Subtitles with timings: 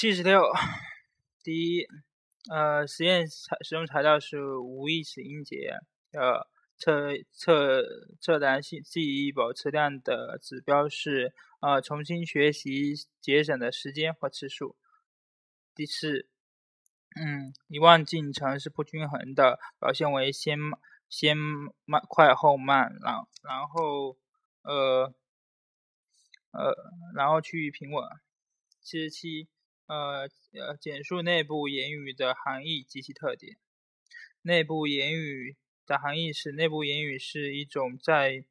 [0.00, 0.44] 七十六，
[1.42, 1.84] 第一，
[2.48, 5.76] 呃，实验材使用材料是无意识音节，
[6.12, 6.46] 呃，
[6.76, 7.82] 测测
[8.20, 14.76] 测量记记忆保持量的指标是呃重新学习节省的时间或次数。
[15.74, 16.28] 第四，
[17.16, 20.56] 嗯，遗忘进程是不均衡的，表现为先
[21.08, 21.36] 先
[21.84, 24.16] 慢快后慢，然然后
[24.62, 25.12] 呃
[26.52, 26.72] 呃
[27.16, 28.08] 然后趋于平稳。
[28.80, 29.48] 七十七。
[29.88, 33.56] 呃呃，简述内部言语的含义及其特点。
[34.42, 35.56] 内部言语
[35.86, 38.44] 的含义是，内部言语是一种在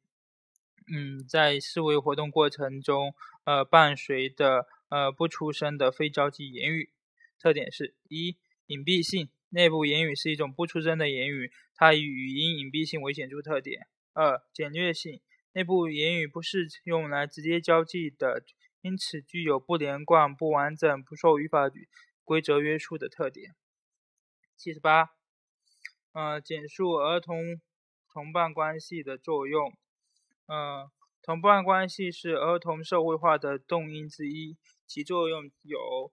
[0.92, 3.14] 嗯在思维活动过程中
[3.44, 6.90] 呃伴随的呃不出声的非交际言语。
[7.38, 8.36] 特点是：一、
[8.66, 9.30] 隐蔽性。
[9.50, 13.86] 内部言语是一种不出声的言语，它以语音隐蔽性为显著特点。
[14.12, 15.20] 二、简略性。
[15.52, 18.42] 内部言语不是用来直接交际的。
[18.88, 21.70] 因此具有不连贯、不完整、不受语法
[22.24, 23.54] 规则约束的特点。
[24.56, 25.10] 七十八，
[26.12, 27.60] 呃，简述儿童
[28.10, 29.74] 同伴关系的作用。
[30.46, 36.10] 呃，同伴关系是儿童社会化的动因之一，其作用有：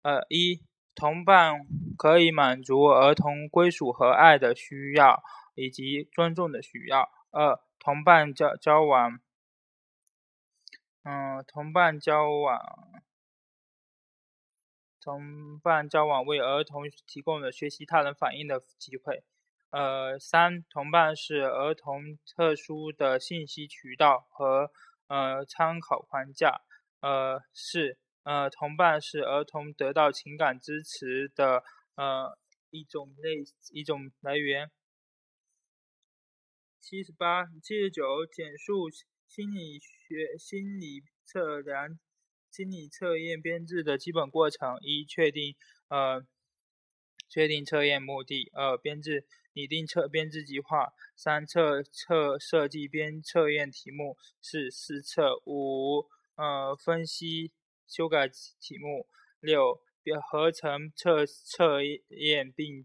[0.00, 1.66] 呃，一，同伴
[1.98, 5.22] 可以满足儿童归属和爱的需要，
[5.54, 9.20] 以及尊重的需要；二，同伴交交往。
[11.02, 12.60] 嗯，同伴交往，
[15.00, 19.24] 同伴交往为儿童提供了学习他人反应的机会。
[19.70, 24.70] 呃，三，同伴是儿童特殊的信息渠道和
[25.06, 26.60] 呃参考框架。
[27.00, 31.62] 呃，四，呃，同伴是儿童得到情感支持的
[31.94, 32.36] 呃
[32.68, 34.70] 一种类一种来源。
[36.78, 38.90] 七十八、七十九，简述。
[39.30, 42.00] 心理学心理测量
[42.50, 45.54] 心理测验编制的基本过程：一、确定
[45.86, 46.26] 呃
[47.28, 57.52] 确定测验目的；二、编制拟定测编制计划；三、测测设计编测验题目；四、试测；五、呃分析
[57.86, 59.06] 修改题目；
[59.38, 59.80] 六、
[60.28, 62.84] 合成测测验并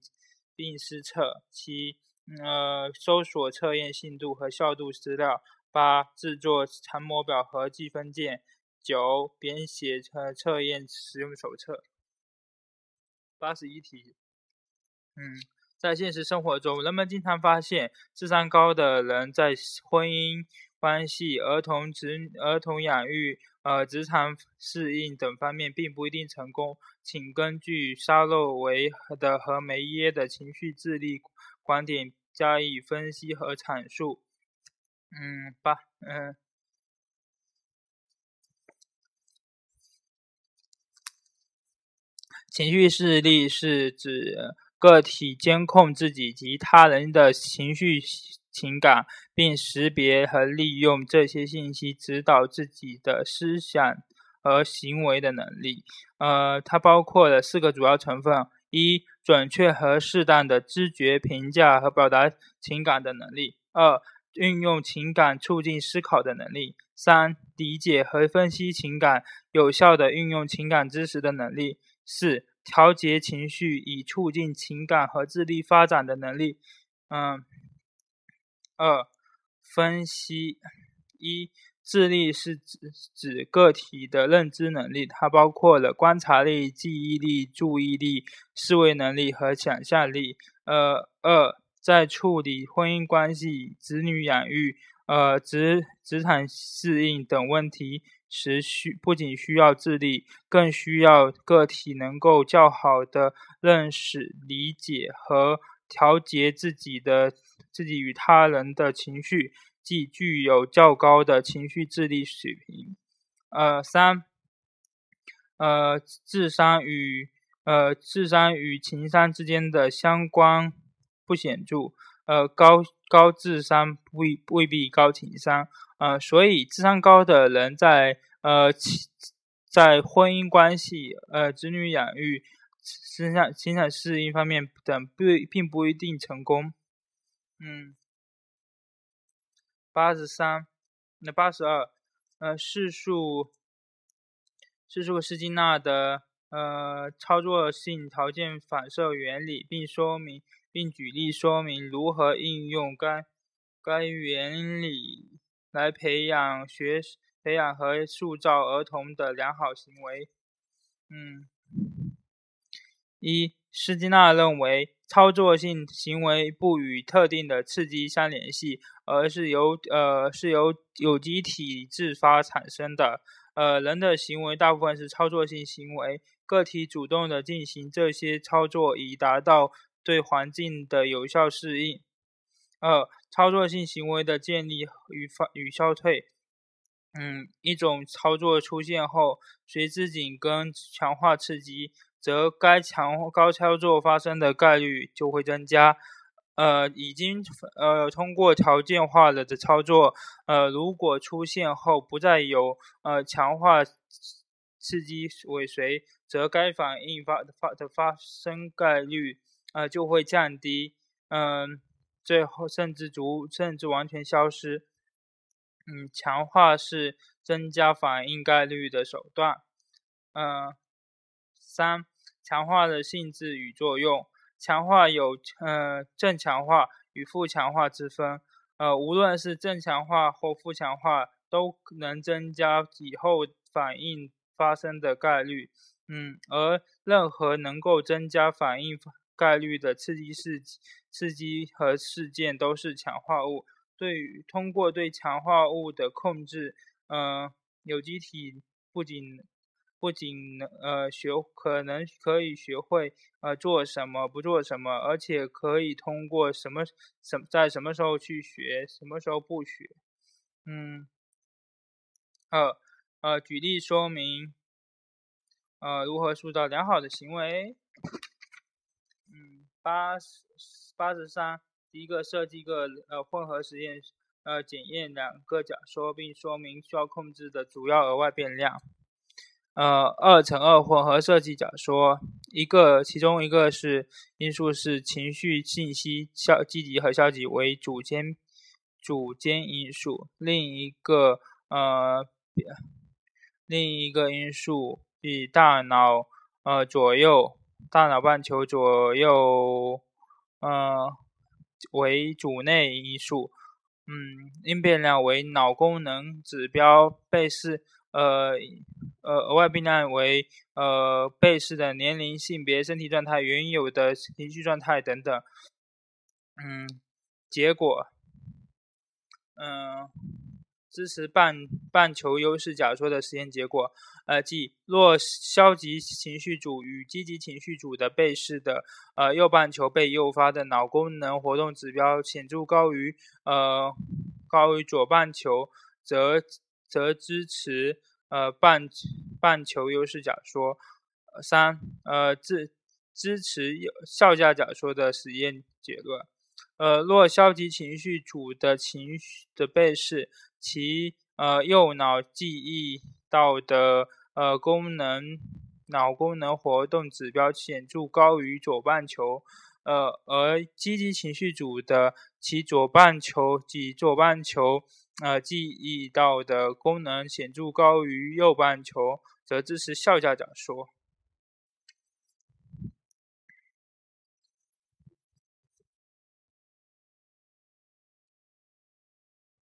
[0.55, 1.97] 并试测；七、
[2.43, 5.41] 呃搜索测验信度和效度资料。
[5.71, 8.41] 八、制作参模表和计分件。
[8.81, 11.83] 九、编写测测验使用手册。
[13.37, 14.15] 八十一题。
[15.15, 15.35] 嗯，
[15.77, 19.53] 在现实生活中，人们经常发现，智商高的人在
[19.83, 20.45] 婚姻
[20.79, 26.77] 关系、儿童职儿童养育、呃职场适应等方面并不一定成功。
[27.01, 31.21] 请根据沙洛维的和梅耶的情绪智力
[31.65, 34.21] 观点加以分析和阐述。
[35.09, 36.35] 嗯，八，嗯，
[42.51, 44.37] 情绪视力是指
[44.77, 47.99] 个体监控自己及他人的情绪
[48.51, 53.97] 情感，并识别和利用这些信息指导自己的思想
[54.41, 55.83] 和行为的能力。
[56.19, 64.01] 呃，它包括了四个主要成分：一、准确和适当的知觉、评价和表达情感的能力；二、
[64.33, 76.59] 运用情感促进思考的能力；三、理解和分析情感，有效的运用情感知识的能力；四、调节情绪以促进情感和智力发展的能力。
[77.07, 77.45] 嗯，
[78.75, 79.07] 二、
[79.63, 80.59] 分析
[81.17, 81.49] 一，
[81.85, 82.79] 智力是指
[83.13, 90.35] 指个体的认知能力，它包括了观察力、记忆力、注意力、思维能力和想象力。
[90.65, 91.55] 呃，二。
[91.85, 94.75] 在处理婚姻关系、子女养育、
[95.05, 107.31] 呃职职场适应等问题时，需不仅需要智力，更需要个体能够较好的认识、理解和调节自己的
[107.71, 109.53] 自己与他人的情绪，
[109.85, 112.97] 即具有较高的情绪智力水平。
[113.49, 114.25] 呃，三，
[115.57, 117.29] 呃，智商与
[117.63, 120.73] 呃智商与情商之间的相关。
[121.27, 121.91] 不显著，
[122.25, 125.67] 呃，高高智商未未必高情商，
[125.97, 128.71] 呃，所以智商高的人在呃
[129.67, 132.43] 在婚姻关系、呃子女养育、
[132.83, 136.71] 身上情感适应方面等不并不一定成功。
[137.59, 137.95] 嗯，
[139.95, 140.67] 八十三，
[141.19, 141.89] 那八十二，
[142.39, 143.53] 呃，试述
[144.89, 150.43] 试述施金纳的呃操作性条件反射原理，并说明。
[150.71, 153.25] 并举例说明如何应用该
[153.81, 155.39] 该原理
[155.71, 156.99] 来培养学
[157.41, 160.29] 培养和塑造儿童的良好行为。
[161.09, 161.47] 嗯，
[163.19, 173.21] 一，施金纳认为，操作性行为不与特定的刺激相联系，而是由呃是由有机体自发产生的。
[173.53, 179.71] 呃，人的行为大部分是操作性行为，个体主动的进行这些操作，以达到
[180.03, 182.01] 对环境的有效适应。
[182.81, 186.25] 二、操作性行为的建立与发与消退。
[187.17, 191.93] 嗯，一种操作出现后，随之紧跟强化刺激，
[192.25, 195.95] 则该强高操作发生的概率就会增加。
[196.55, 197.43] 呃，已经
[197.75, 200.15] 呃通过条件化了的操作，
[200.47, 209.37] 呃，如果出现后不再有呃强化刺激尾随，则该反应发发的发生概率
[209.73, 210.95] 呃就会降低，
[211.27, 211.79] 嗯，
[212.23, 214.87] 最后甚至逐甚至完全消失。
[215.87, 219.61] 嗯，强化是增加反应概率的手段。
[220.33, 220.73] 嗯，
[221.53, 222.05] 三，
[222.45, 224.25] 强化的性质与作用。
[224.57, 228.39] 强化有呃正强化与负强化之分，
[228.77, 233.39] 呃无论是正强化或负强化，都能增加以后
[233.69, 235.69] 反应发生的概率，
[236.07, 238.97] 嗯，而任何能够增加反应
[239.35, 240.61] 概率的刺激事
[241.11, 243.65] 刺激和事件都是强化物。
[243.97, 246.75] 对于通过对强化物的控制，
[247.07, 247.51] 呃
[247.83, 248.61] 有机体
[248.93, 249.43] 不仅
[250.05, 256.83] 不仅能呃学可能可以学会呃做什么不做什么，而且可以通过什么
[257.23, 259.89] 什在什么时候去学，什么时候不学。
[260.67, 261.07] 嗯，
[262.49, 262.77] 二
[263.21, 264.53] 呃举例说明
[265.79, 267.75] 呃如何塑造良好的行为。
[269.33, 270.43] 嗯，八十
[270.95, 271.59] 八十三，
[271.91, 273.99] 第一个设计个呃混合实验，
[274.43, 278.79] 呃检验两个假说，并说明需要控制的主要额外变量。
[279.75, 282.17] 呃，二乘二混合设计假说，
[282.53, 284.07] 一个其中一个是
[284.37, 288.37] 因素是情绪信息消积极和消极为主间
[289.01, 292.25] 主间因素，另一个呃
[293.65, 296.25] 另一个因素以大脑
[296.63, 297.57] 呃左右
[297.91, 299.99] 大脑半球左右
[300.61, 301.11] 呃
[301.91, 303.51] 为主内因素，
[304.07, 307.83] 嗯，因变量为脑功能指标被试
[308.13, 308.57] 呃。
[309.25, 315.41] 呃，额外变量为呃被试的年龄、性别、身体状态、原有的情绪状态等等。
[316.63, 316.87] 嗯，
[317.49, 318.05] 结果，
[319.55, 320.07] 嗯，
[320.91, 321.55] 支持半
[321.91, 323.91] 半球优势假说的实验结果，
[324.27, 328.83] 呃，即若消极情绪组与积极情绪组的被试的
[329.15, 333.91] 呃右半球被诱发的脑功能活动指标显著高于呃
[334.47, 335.69] 高于左半球，
[336.03, 336.39] 则
[336.87, 337.99] 则支持。
[338.29, 338.89] 呃，半
[339.39, 340.77] 半球优势假说，
[341.43, 342.71] 三呃支
[343.13, 346.25] 支持效价假说的实验结论。
[346.77, 350.29] 呃，若消极情绪组的情绪的被试，
[350.59, 355.37] 其呃右脑记忆到的呃功能
[355.87, 359.43] 脑功能活动指标显著高于左半球，
[359.83, 364.83] 呃而积极情绪组的其左半球及左半球。
[365.23, 370.89] 呃，记忆到的功能显著高于右半球，则支持效价假说。